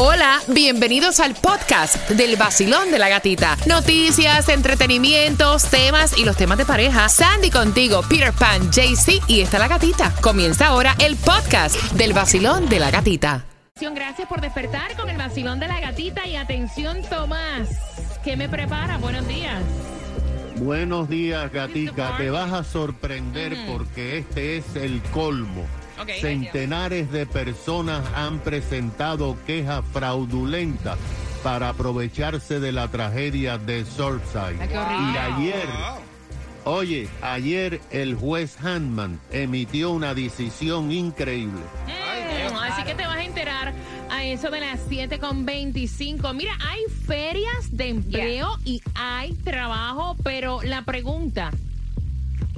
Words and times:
Hola, 0.00 0.38
bienvenidos 0.46 1.18
al 1.18 1.34
podcast 1.34 2.08
del 2.10 2.36
vacilón 2.36 2.92
de 2.92 3.00
la 3.00 3.08
gatita. 3.08 3.56
Noticias, 3.66 4.48
entretenimientos, 4.48 5.64
temas 5.64 6.16
y 6.16 6.24
los 6.24 6.36
temas 6.36 6.56
de 6.56 6.64
pareja. 6.64 7.08
Sandy 7.08 7.50
contigo, 7.50 8.02
Peter 8.08 8.32
Pan, 8.32 8.70
JC 8.70 9.20
y 9.26 9.40
está 9.40 9.58
la 9.58 9.66
gatita. 9.66 10.14
Comienza 10.20 10.68
ahora 10.68 10.94
el 11.00 11.16
podcast 11.16 11.74
del 11.94 12.12
vacilón 12.12 12.68
de 12.68 12.78
la 12.78 12.92
gatita. 12.92 13.44
Gracias 13.80 14.28
por 14.28 14.40
despertar 14.40 14.96
con 14.96 15.10
el 15.10 15.16
vacilón 15.16 15.58
de 15.58 15.66
la 15.66 15.80
gatita 15.80 16.28
y 16.28 16.36
atención 16.36 17.02
Tomás, 17.10 17.68
¿qué 18.22 18.36
me 18.36 18.48
prepara? 18.48 18.98
Buenos 18.98 19.26
días. 19.26 19.60
Buenos 20.58 21.08
días, 21.08 21.52
gatica. 21.52 22.16
Te 22.18 22.30
vas 22.30 22.52
a 22.52 22.62
sorprender 22.62 23.56
porque 23.66 24.18
este 24.18 24.58
es 24.58 24.76
el 24.76 25.02
colmo. 25.10 25.66
Centenares 26.20 27.10
de 27.10 27.26
personas 27.26 28.04
han 28.14 28.40
presentado 28.40 29.36
quejas 29.46 29.84
fraudulentas 29.92 30.98
para 31.42 31.70
aprovecharse 31.70 32.60
de 32.60 32.72
la 32.72 32.88
tragedia 32.88 33.58
de 33.58 33.84
Surfside. 33.84 34.58
Y 34.70 35.16
ayer, 35.16 35.68
oye, 36.64 37.08
ayer 37.22 37.80
el 37.90 38.14
juez 38.14 38.56
Hanman 38.62 39.20
emitió 39.30 39.90
una 39.90 40.14
decisión 40.14 40.90
increíble. 40.90 41.62
Mm, 41.86 42.56
así 42.56 42.82
que 42.84 42.94
te 42.94 43.06
vas 43.06 43.16
a 43.16 43.24
enterar 43.24 43.72
a 44.10 44.24
eso 44.24 44.50
de 44.50 44.60
las 44.60 44.80
7 44.88 45.18
con 45.18 45.46
25. 45.46 46.32
Mira, 46.34 46.52
hay 46.66 46.82
ferias 47.06 47.70
de 47.70 47.88
empleo 47.88 48.48
y 48.64 48.82
hay 48.94 49.32
trabajo, 49.34 50.16
pero 50.22 50.60
la 50.62 50.82
pregunta, 50.82 51.50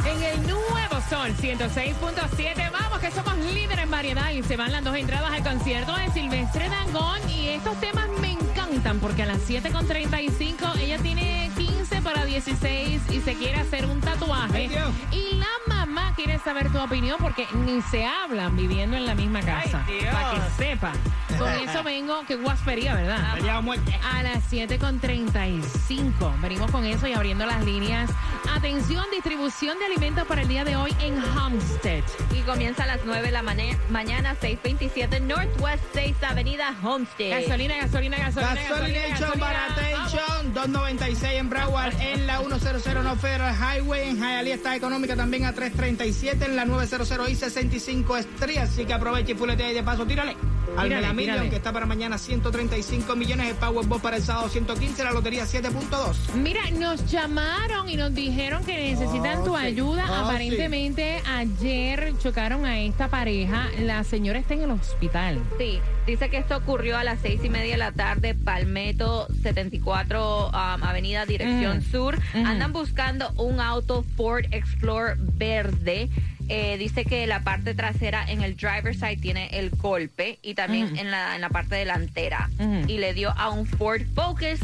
En 0.05 0.23
el 0.23 0.41
nuevo 0.43 1.01
Sol 1.09 1.29
106.7, 1.37 2.71
vamos 2.71 2.99
que 2.99 3.11
somos 3.11 3.37
líderes 3.37 3.79
en 3.79 3.91
variedad 3.91 4.31
y 4.31 4.43
se 4.43 4.57
van 4.57 4.73
las 4.73 4.83
dos 4.83 4.97
entradas 4.97 5.31
al 5.31 5.43
concierto 5.43 5.95
de 5.95 6.11
Silvestre 6.11 6.67
Dangón 6.67 7.29
y 7.29 7.47
estos 7.49 7.79
temas 7.79 8.09
me 8.19 8.31
encantan 8.31 8.99
porque 8.99 9.23
a 9.23 9.27
las 9.27 9.39
7.35 9.47 10.77
ella 10.79 10.97
tiene 10.97 11.49
15 11.55 12.01
para 12.01 12.25
16 12.25 13.01
y 13.09 13.21
se 13.21 13.33
quiere 13.35 13.59
hacer 13.59 13.85
un 13.85 14.01
tatuaje. 14.01 14.57
Ay, 14.57 14.67
Dios. 14.67 14.91
Y 16.17 16.27
la 16.27 16.37
saber 16.39 16.71
tu 16.71 16.79
opinión 16.79 17.17
porque 17.19 17.47
ni 17.53 17.81
se 17.81 18.05
hablan 18.05 18.55
viviendo 18.55 18.95
en 18.95 19.05
la 19.05 19.15
misma 19.15 19.41
casa. 19.41 19.83
Ay, 19.87 19.99
Dios. 19.99 20.13
para 20.13 20.31
que 20.31 20.39
sepa. 20.57 20.93
Con 21.37 21.49
eso 21.69 21.83
vengo, 21.83 22.23
que 22.27 22.35
guaspería, 22.35 22.95
¿verdad? 22.95 23.35
A 24.13 24.23
las 24.23 24.51
7.35. 24.51 26.41
Venimos 26.41 26.71
con 26.71 26.85
eso 26.85 27.07
y 27.07 27.13
abriendo 27.13 27.45
las 27.45 27.63
líneas. 27.65 28.09
Atención, 28.53 29.05
distribución 29.11 29.79
de 29.79 29.85
alimentos 29.85 30.27
para 30.27 30.43
el 30.43 30.47
día 30.47 30.63
de 30.63 30.75
hoy 30.75 30.93
en 31.01 31.21
Homestead. 31.37 32.03
Y 32.31 32.41
comienza 32.41 32.83
a 32.83 32.87
las 32.87 32.99
9 33.05 33.21
de 33.23 33.31
la 33.31 33.41
mañana, 33.41 34.35
627 34.39 35.19
Northwest 35.21 35.83
6 35.93 36.15
Avenida 36.23 36.75
Homestead. 36.83 37.41
Gasolina, 37.41 37.77
gasolina, 37.77 38.17
gasolina. 38.17 38.53
Gasolination, 38.53 39.19
gasolina. 39.19 39.45
Baratation, 39.45 40.53
296 40.53 41.33
en 41.33 41.49
Broward, 41.49 41.93
en 41.99 42.27
la 42.27 42.39
100 42.39 43.03
no 43.03 43.15
Federal 43.15 43.55
Highway, 43.55 44.09
en 44.09 44.17
Hialeah 44.17 44.55
está 44.55 44.75
económica 44.75 45.15
también 45.15 45.45
a 45.45 45.52
337, 45.53 46.45
en 46.45 46.55
la 46.55 46.65
900 46.65 47.29
y 47.29 47.35
65 47.35 48.17
Street, 48.17 48.57
así 48.57 48.85
que 48.85 48.93
aprovecha 48.93 49.31
y 49.31 49.35
fuletea 49.35 49.71
y 49.71 49.73
de 49.75 49.83
paso 49.83 50.05
tírale. 50.05 50.35
Al 50.77 50.87
Tírale, 50.87 51.01
Mega 51.01 51.13
Million, 51.13 51.33
tírale. 51.35 51.49
que 51.49 51.55
está 51.57 51.71
para 51.71 51.85
mañana 51.85 52.17
135 52.17 53.15
millones, 53.15 53.49
el 53.49 53.55
Powerball 53.55 54.01
para 54.01 54.17
el 54.17 54.23
sábado 54.23 54.49
115, 54.49 55.03
la 55.03 55.11
lotería 55.11 55.43
7.2. 55.45 56.33
Mira, 56.35 56.61
nos 56.71 57.09
llamaron 57.11 57.89
y 57.89 57.95
nos 57.95 58.13
dijeron 58.13 58.63
que 58.65 58.75
necesitan 58.75 59.39
Oh, 59.41 59.43
tu 59.45 59.57
sí. 59.57 59.65
ayuda. 59.65 60.05
Oh, 60.09 60.13
Aparentemente 60.25 61.21
ayer 61.27 62.13
chocaron 62.19 62.65
a 62.65 62.79
esta 62.81 63.07
pareja. 63.07 63.67
La 63.81 64.03
señora 64.03 64.39
está 64.39 64.55
en 64.55 64.63
el 64.63 64.71
hospital. 64.71 65.39
Sí, 65.57 65.79
dice 66.07 66.29
que 66.29 66.37
esto 66.37 66.57
ocurrió 66.57 66.97
a 66.97 67.03
las 67.03 67.19
seis 67.21 67.39
y 67.43 67.49
media 67.49 67.73
de 67.73 67.77
la 67.77 67.91
tarde, 67.91 68.33
Palmetto 68.33 69.27
74, 69.43 70.47
um, 70.47 70.53
Avenida 70.83 71.25
Dirección 71.25 71.77
Ujú. 71.79 71.89
Sur. 71.91 72.15
Ujú. 72.15 72.45
Andan 72.47 72.73
buscando 72.73 73.31
un 73.37 73.59
auto 73.59 74.03
Ford 74.17 74.45
Explorer 74.51 75.17
verde. 75.19 76.09
Eh, 76.49 76.77
dice 76.77 77.05
que 77.05 77.25
la 77.27 77.43
parte 77.43 77.73
trasera 77.73 78.25
en 78.27 78.41
el 78.41 78.55
driver's 78.55 78.99
side 78.99 79.17
tiene 79.17 79.47
el 79.53 79.69
golpe 79.71 80.39
y 80.41 80.53
también 80.55 80.97
en, 80.97 81.09
la, 81.11 81.35
en 81.35 81.41
la 81.41 81.49
parte 81.49 81.75
delantera. 81.75 82.49
Y 82.87 82.97
le 82.97 83.13
dio 83.13 83.31
a 83.37 83.49
un 83.49 83.65
Ford 83.65 84.01
Focus. 84.13 84.59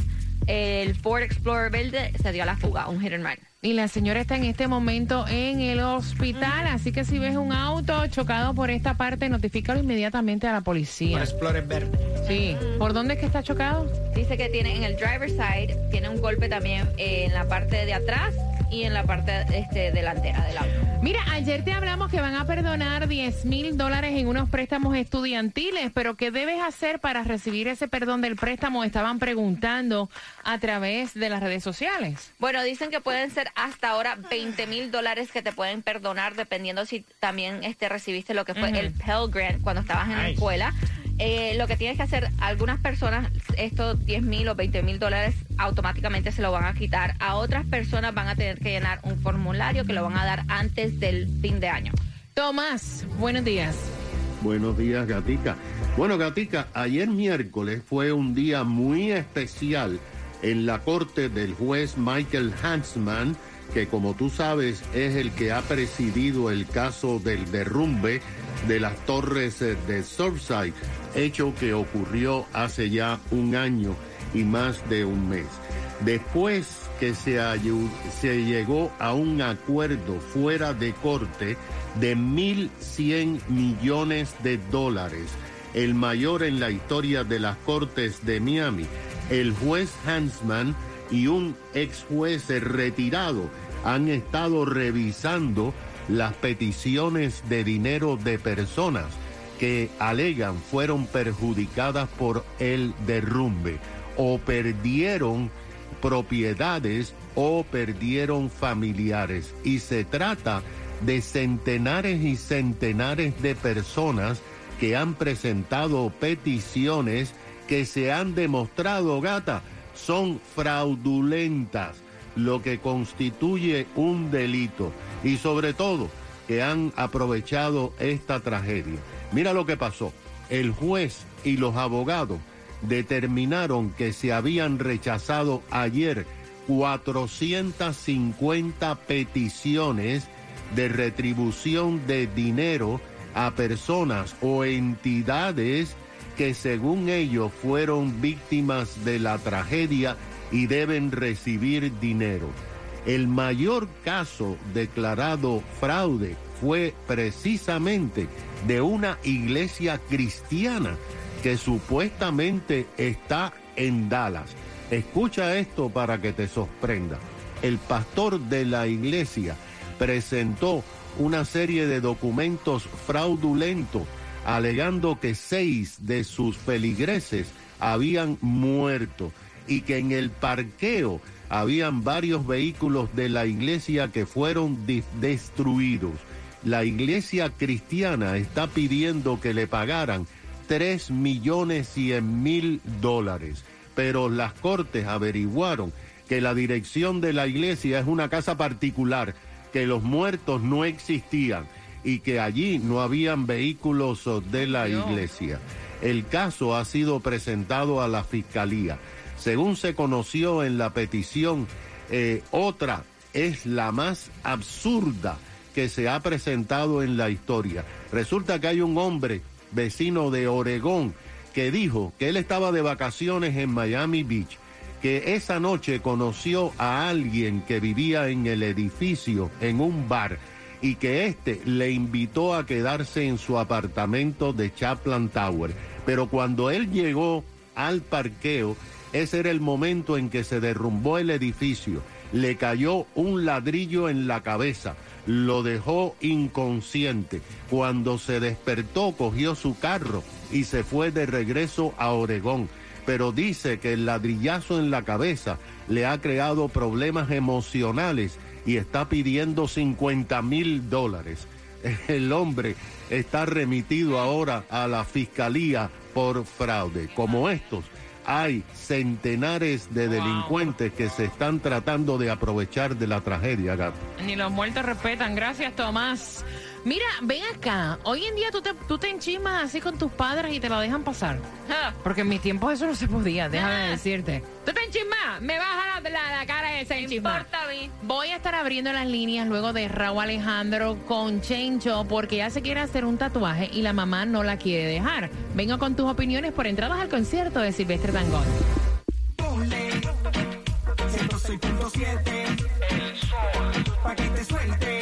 El 0.47 0.95
Ford 0.95 1.21
Explorer 1.21 1.69
verde 1.69 2.11
se 2.21 2.31
dio 2.31 2.41
a 2.43 2.45
la 2.45 2.57
fuga, 2.57 2.87
un 2.89 2.99
hit 3.01 3.13
and 3.13 3.23
run. 3.23 3.35
Y 3.61 3.73
la 3.73 3.87
señora 3.87 4.21
está 4.21 4.37
en 4.37 4.45
este 4.45 4.67
momento 4.67 5.25
en 5.27 5.59
el 5.59 5.81
hospital. 5.81 6.65
Así 6.67 6.91
que 6.91 7.03
si 7.03 7.19
ves 7.19 7.35
un 7.35 7.51
auto 7.51 8.07
chocado 8.07 8.53
por 8.55 8.71
esta 8.71 8.95
parte, 8.95 9.29
notifícalo 9.29 9.79
inmediatamente 9.81 10.47
a 10.47 10.53
la 10.53 10.61
Por 10.61 10.75
policía. 10.75 11.19
Explorer 11.19 11.65
verde. 11.65 11.97
Sí. 12.27 12.55
¿Por 12.77 12.93
dónde 12.93 13.15
es 13.15 13.19
que 13.19 13.25
está 13.25 13.43
chocado? 13.43 13.91
Dice 14.15 14.37
que 14.37 14.49
tiene 14.49 14.75
en 14.75 14.83
el 14.83 14.95
driver's 14.95 15.33
side, 15.33 15.77
tiene 15.91 16.09
un 16.09 16.21
golpe 16.21 16.47
también 16.47 16.87
eh, 16.97 17.25
en 17.25 17.33
la 17.33 17.47
parte 17.47 17.85
de 17.85 17.93
atrás 17.93 18.33
y 18.71 18.83
en 18.83 18.93
la 18.93 19.03
parte 19.03 19.45
este, 19.53 19.91
delantera 19.91 20.45
del 20.47 20.57
auto. 20.57 20.88
Mira, 21.01 21.21
ayer 21.31 21.63
te 21.63 21.71
hablamos 21.71 22.11
que 22.11 22.19
van 22.19 22.35
a 22.35 22.45
perdonar 22.45 23.07
10 23.07 23.45
mil 23.45 23.77
dólares 23.77 24.11
en 24.17 24.27
unos 24.27 24.49
préstamos 24.49 24.97
estudiantiles, 24.97 25.91
pero 25.93 26.15
¿qué 26.15 26.29
debes 26.29 26.61
hacer 26.61 26.99
para 26.99 27.23
recibir 27.23 27.69
ese 27.69 27.87
perdón 27.87 28.21
del 28.21 28.35
préstamo? 28.35 28.83
Estaban 28.83 29.17
preguntando 29.17 30.09
a 30.43 30.57
través 30.59 31.13
de 31.13 31.29
las 31.29 31.39
redes 31.39 31.63
sociales. 31.63 32.33
Bueno, 32.37 32.61
dicen 32.63 32.89
que 32.89 32.99
pueden 32.99 33.31
ser 33.31 33.49
hasta 33.55 33.91
ahora 33.91 34.17
20 34.29 34.67
mil 34.67 34.91
dólares 34.91 35.31
que 35.31 35.41
te 35.41 35.53
pueden 35.53 35.83
perdonar 35.83 36.35
dependiendo 36.35 36.85
si 36.85 37.05
también 37.21 37.63
este, 37.63 37.87
recibiste 37.87 38.33
lo 38.33 38.43
que 38.43 38.53
fue 38.53 38.69
el 38.77 38.91
Pell 38.91 39.29
Grant 39.31 39.61
cuando 39.61 39.81
estabas 39.81 40.09
en 40.09 40.17
la 40.17 40.29
escuela. 40.29 40.73
Eh, 41.19 41.55
lo 41.57 41.67
que 41.67 41.75
tienes 41.75 41.97
que 41.97 42.03
hacer, 42.03 42.29
algunas 42.39 42.79
personas, 42.79 43.29
estos 43.57 44.05
10 44.05 44.23
mil 44.23 44.47
o 44.47 44.55
20 44.55 44.83
mil 44.83 44.99
dólares 44.99 45.35
automáticamente 45.57 46.31
se 46.31 46.41
lo 46.41 46.51
van 46.53 46.63
a 46.63 46.73
quitar. 46.73 47.15
A 47.19 47.35
otras 47.35 47.65
personas 47.65 48.13
van 48.13 48.29
a 48.29 48.35
tener 48.35 48.57
que 48.59 48.71
llenar 48.71 48.99
un 49.03 49.19
formulario 49.19 49.83
que 49.83 49.91
lo 49.91 50.03
van 50.03 50.17
a 50.17 50.23
dar 50.23 50.45
antes 50.47 50.97
del 50.99 51.27
fin 51.41 51.59
de 51.59 51.67
año. 51.67 51.91
Tomás, 52.33 53.05
buenos 53.19 53.43
días. 53.43 53.75
Buenos 54.41 54.77
días, 54.77 55.05
Gatica. 55.05 55.57
Bueno, 55.97 56.17
Gatica, 56.17 56.67
ayer 56.73 57.09
miércoles 57.09 57.83
fue 57.85 58.13
un 58.13 58.33
día 58.33 58.63
muy 58.63 59.11
especial 59.11 59.99
en 60.41 60.65
la 60.65 60.79
corte 60.79 61.27
del 61.27 61.53
juez 61.53 61.97
Michael 61.97 62.53
Hansman, 62.63 63.35
que 63.73 63.87
como 63.87 64.13
tú 64.13 64.29
sabes 64.29 64.81
es 64.93 65.15
el 65.15 65.31
que 65.31 65.51
ha 65.51 65.61
presidido 65.63 66.49
el 66.49 66.65
caso 66.65 67.19
del 67.19 67.51
derrumbe 67.51 68.21
de 68.67 68.79
las 68.79 68.95
torres 69.05 69.61
eh, 69.61 69.77
de 69.87 70.03
Surfside, 70.03 70.73
hecho 71.15 71.53
que 71.59 71.73
ocurrió 71.73 72.45
hace 72.53 72.89
ya 72.89 73.19
un 73.31 73.55
año 73.55 73.95
y 74.33 74.43
más 74.43 74.87
de 74.89 75.05
un 75.05 75.29
mes. 75.29 75.47
Después 76.01 76.67
que 76.99 77.13
se, 77.13 77.39
llegó 78.21 78.91
a 78.99 79.13
un 79.13 79.41
acuerdo 79.41 80.19
fuera 80.19 80.73
de 80.73 80.93
corte 80.93 81.57
de 81.99 82.15
1.100 82.15 83.47
millones 83.47 84.35
de 84.43 84.57
dólares, 84.71 85.29
el 85.73 85.93
mayor 85.93 86.43
en 86.43 86.59
la 86.59 86.71
historia 86.71 87.23
de 87.23 87.39
las 87.39 87.57
cortes 87.57 88.25
de 88.25 88.39
Miami, 88.39 88.85
el 89.29 89.53
juez 89.53 89.91
Hansman 90.05 90.75
y 91.11 91.27
un 91.27 91.55
ex 91.73 92.05
juez 92.09 92.47
retirado 92.47 93.49
han 93.83 94.09
estado 94.09 94.65
revisando 94.65 95.73
las 96.09 96.33
peticiones 96.33 97.43
de 97.47 97.63
dinero 97.63 98.17
de 98.17 98.39
personas 98.39 99.05
que 99.59 99.89
alegan 99.99 100.57
fueron 100.57 101.05
perjudicadas 101.05 102.09
por 102.09 102.45
el 102.59 102.93
derrumbe 103.05 103.77
o 104.17 104.39
perdieron 104.39 105.51
propiedades 106.01 107.13
o 107.35 107.63
perdieron 107.63 108.49
familiares. 108.49 109.53
Y 109.63 109.79
se 109.79 110.03
trata 110.03 110.63
de 111.01 111.21
centenares 111.21 112.21
y 112.23 112.35
centenares 112.35 113.41
de 113.41 113.55
personas 113.55 114.41
que 114.79 114.95
han 114.95 115.13
presentado 115.13 116.11
peticiones 116.19 117.33
que 117.67 117.85
se 117.85 118.11
han 118.11 118.33
demostrado, 118.33 119.21
gata, 119.21 119.61
son 119.93 120.39
fraudulentas, 120.55 121.97
lo 122.35 122.61
que 122.61 122.79
constituye 122.79 123.85
un 123.95 124.31
delito. 124.31 124.91
Y 125.23 125.37
sobre 125.37 125.73
todo, 125.73 126.09
que 126.47 126.63
han 126.63 126.91
aprovechado 126.95 127.93
esta 127.99 128.39
tragedia. 128.39 128.99
Mira 129.31 129.53
lo 129.53 129.65
que 129.65 129.77
pasó. 129.77 130.11
El 130.49 130.71
juez 130.71 131.19
y 131.43 131.57
los 131.57 131.75
abogados 131.75 132.39
determinaron 132.81 133.91
que 133.91 134.13
se 134.13 134.33
habían 134.33 134.79
rechazado 134.79 135.61
ayer 135.69 136.25
450 136.67 138.95
peticiones 138.95 140.27
de 140.75 140.87
retribución 140.87 142.07
de 142.07 142.25
dinero 142.27 143.01
a 143.35 143.51
personas 143.51 144.35
o 144.41 144.65
entidades 144.65 145.95
que 146.37 146.53
según 146.53 147.09
ellos 147.09 147.51
fueron 147.61 148.21
víctimas 148.21 149.03
de 149.03 149.19
la 149.19 149.37
tragedia 149.39 150.15
y 150.51 150.67
deben 150.67 151.11
recibir 151.11 151.91
dinero. 151.99 152.47
El 153.05 153.27
mayor 153.27 153.87
caso 154.03 154.57
declarado 154.73 155.63
fraude 155.79 156.35
fue 156.59 156.93
precisamente 157.07 158.27
de 158.67 158.81
una 158.81 159.17
iglesia 159.23 159.99
cristiana 160.09 160.97
que 161.41 161.57
supuestamente 161.57 162.87
está 162.97 163.53
en 163.75 164.09
Dallas. 164.09 164.51
Escucha 164.91 165.57
esto 165.57 165.89
para 165.89 166.21
que 166.21 166.33
te 166.33 166.47
sorprenda. 166.47 167.17
El 167.61 167.77
pastor 167.77 168.39
de 168.39 168.65
la 168.65 168.87
iglesia 168.87 169.55
presentó 169.97 170.83
una 171.17 171.45
serie 171.45 171.85
de 171.85 172.01
documentos 172.01 172.83
fraudulentos 173.07 174.03
alegando 174.45 175.19
que 175.19 175.35
seis 175.35 175.97
de 175.99 176.23
sus 176.23 176.57
feligreses 176.57 177.47
habían 177.79 178.37
muerto 178.41 179.31
y 179.67 179.81
que 179.81 179.97
en 179.97 180.11
el 180.11 180.29
parqueo 180.31 181.21
habían 181.49 182.03
varios 182.03 182.45
vehículos 182.45 183.13
de 183.15 183.27
la 183.27 183.45
iglesia 183.45 184.09
que 184.09 184.25
fueron 184.25 184.77
destruidos. 185.19 186.13
La 186.63 186.85
iglesia 186.85 187.49
cristiana 187.49 188.37
está 188.37 188.67
pidiendo 188.67 189.39
que 189.41 189.53
le 189.53 189.65
pagaran 189.65 190.27
3 190.67 191.11
millones 191.11 191.89
100 191.89 192.43
mil 192.43 192.81
dólares, 193.01 193.63
pero 193.95 194.29
las 194.29 194.53
cortes 194.53 195.07
averiguaron 195.07 195.91
que 196.27 196.41
la 196.41 196.53
dirección 196.53 197.21
de 197.21 197.33
la 197.33 197.47
iglesia 197.47 197.99
es 197.99 198.05
una 198.05 198.29
casa 198.29 198.55
particular, 198.55 199.33
que 199.73 199.87
los 199.87 200.03
muertos 200.03 200.61
no 200.61 200.85
existían 200.85 201.65
y 202.03 202.19
que 202.19 202.39
allí 202.39 202.79
no 202.79 203.01
habían 203.01 203.45
vehículos 203.45 204.25
oh, 204.27 204.41
de 204.41 204.67
la 204.67 204.87
iglesia. 204.87 205.59
El 206.01 206.25
caso 206.27 206.75
ha 206.75 206.85
sido 206.85 207.19
presentado 207.19 208.01
a 208.01 208.07
la 208.07 208.23
fiscalía. 208.23 208.97
Según 209.37 209.75
se 209.75 209.95
conoció 209.95 210.63
en 210.63 210.77
la 210.77 210.93
petición, 210.93 211.67
eh, 212.09 212.41
otra 212.51 213.03
es 213.33 213.65
la 213.65 213.91
más 213.91 214.31
absurda 214.43 215.37
que 215.75 215.89
se 215.89 216.09
ha 216.09 216.19
presentado 216.19 217.03
en 217.03 217.17
la 217.17 217.29
historia. 217.29 217.85
Resulta 218.11 218.59
que 218.59 218.67
hay 218.67 218.81
un 218.81 218.97
hombre 218.97 219.41
vecino 219.71 220.31
de 220.31 220.47
Oregón 220.47 221.13
que 221.53 221.71
dijo 221.71 222.13
que 222.17 222.29
él 222.29 222.37
estaba 222.37 222.71
de 222.71 222.81
vacaciones 222.81 223.55
en 223.57 223.71
Miami 223.71 224.23
Beach, 224.23 224.57
que 225.01 225.35
esa 225.35 225.59
noche 225.59 226.01
conoció 226.01 226.73
a 226.77 227.09
alguien 227.09 227.61
que 227.61 227.79
vivía 227.79 228.29
en 228.29 228.47
el 228.47 228.63
edificio, 228.63 229.49
en 229.61 229.79
un 229.79 230.09
bar, 230.09 230.37
y 230.81 230.95
que 230.95 231.25
este 231.25 231.61
le 231.65 231.91
invitó 231.91 232.55
a 232.55 232.65
quedarse 232.65 233.27
en 233.27 233.37
su 233.37 233.57
apartamento 233.57 234.53
de 234.53 234.73
Chaplan 234.73 235.29
Tower. 235.29 235.73
Pero 236.05 236.27
cuando 236.27 236.69
él 236.69 236.91
llegó 236.91 237.43
al 237.75 238.01
parqueo, 238.01 238.75
ese 239.13 239.39
era 239.39 239.51
el 239.51 239.59
momento 239.59 240.17
en 240.17 240.29
que 240.29 240.43
se 240.43 240.59
derrumbó 240.59 241.17
el 241.17 241.29
edificio. 241.29 242.01
Le 242.31 242.57
cayó 242.57 243.07
un 243.15 243.45
ladrillo 243.45 244.07
en 244.07 244.27
la 244.27 244.43
cabeza, 244.43 244.95
lo 245.25 245.63
dejó 245.63 246.15
inconsciente. 246.21 247.41
Cuando 247.69 248.19
se 248.19 248.39
despertó, 248.39 249.13
cogió 249.17 249.55
su 249.55 249.77
carro 249.79 250.23
y 250.51 250.65
se 250.65 250.83
fue 250.83 251.11
de 251.11 251.25
regreso 251.25 251.93
a 251.97 252.11
Oregón. 252.11 252.69
Pero 253.05 253.31
dice 253.31 253.79
que 253.79 253.93
el 253.93 254.05
ladrillazo 254.05 254.79
en 254.79 254.91
la 254.91 255.01
cabeza 255.03 255.57
le 255.87 256.05
ha 256.05 256.21
creado 256.21 256.67
problemas 256.67 257.31
emocionales 257.31 258.37
y 258.65 258.77
está 258.77 259.09
pidiendo 259.09 259.67
50 259.67 260.41
mil 260.41 260.89
dólares. 260.89 261.47
El 262.07 262.31
hombre 262.33 262.75
está 263.09 263.45
remitido 263.45 264.19
ahora 264.19 264.65
a 264.69 264.87
la 264.87 265.05
fiscalía 265.05 265.89
por 266.13 266.45
fraude. 266.45 267.09
Como 267.15 267.49
estos, 267.49 267.85
hay 268.25 268.63
centenares 268.75 269.93
de 269.93 270.07
delincuentes 270.07 270.93
que 270.93 271.09
se 271.09 271.25
están 271.25 271.59
tratando 271.59 272.17
de 272.17 272.29
aprovechar 272.29 272.95
de 272.95 273.07
la 273.07 273.21
tragedia, 273.21 273.75
Gato. 273.75 273.97
Ni 274.25 274.35
los 274.35 274.51
muertos 274.51 274.85
respetan. 274.85 275.35
Gracias, 275.35 275.75
Tomás. 275.75 276.45
Mira, 276.85 277.05
ven 277.21 277.41
acá. 277.53 277.99
Hoy 278.03 278.23
en 278.25 278.35
día 278.35 278.51
tú 278.51 278.61
te, 278.61 278.73
tú 278.87 278.97
te 278.97 279.09
enchismas 279.09 279.63
así 279.65 279.81
con 279.81 279.97
tus 279.97 280.11
padres 280.11 280.53
y 280.53 280.59
te 280.59 280.69
lo 280.69 280.79
dejan 280.79 281.03
pasar. 281.03 281.37
Porque 282.03 282.21
en 282.21 282.29
mis 282.29 282.41
tiempos 282.41 282.73
eso 282.73 282.85
no 282.87 282.95
se 282.95 283.07
podía, 283.07 283.49
déjame 283.49 283.73
Ah. 283.73 283.89
decirte. 283.89 284.43
¿Tú 284.65 284.71
te 284.73 284.83
enchismas? 284.83 285.41
Me 285.41 285.57
baja 285.57 285.99
la, 286.01 286.09
la- 286.09 286.37
la 286.39 286.45
cara 286.45 286.79
esa 286.79 286.95
enchisma. 286.95 287.31
importa 287.39 287.63
a 287.63 287.67
mí. 287.67 287.91
Voy 288.03 288.29
a 288.29 288.37
estar 288.37 288.55
abriendo 288.55 288.91
las 288.93 289.05
líneas 289.07 289.47
luego 289.47 289.73
de 289.73 289.87
Raúl 289.87 290.23
Alejandro 290.23 290.97
con 291.07 291.41
Chencho 291.41 292.05
porque 292.07 292.37
ya 292.37 292.49
se 292.49 292.61
quiere 292.61 292.79
hacer 292.79 293.03
un 293.05 293.17
tatuaje 293.17 293.69
y 293.71 293.81
la 293.81 293.93
mamá 293.93 294.25
no 294.25 294.43
la 294.43 294.57
quiere 294.57 294.85
dejar. 294.85 295.29
Vengo 295.55 295.77
con 295.79 295.95
tus 295.95 296.09
opiniones 296.09 296.53
por 296.53 296.65
entradas 296.65 296.99
al 296.99 297.09
concierto 297.09 297.59
de 297.59 297.71
Silvestre 297.73 298.11
Dangón. 298.13 298.43
Ponle 299.35 299.89
106.7 301.09 302.45
Pa' 304.03 304.15
que 304.15 304.23
te 304.29 304.45
suelte 304.45 304.98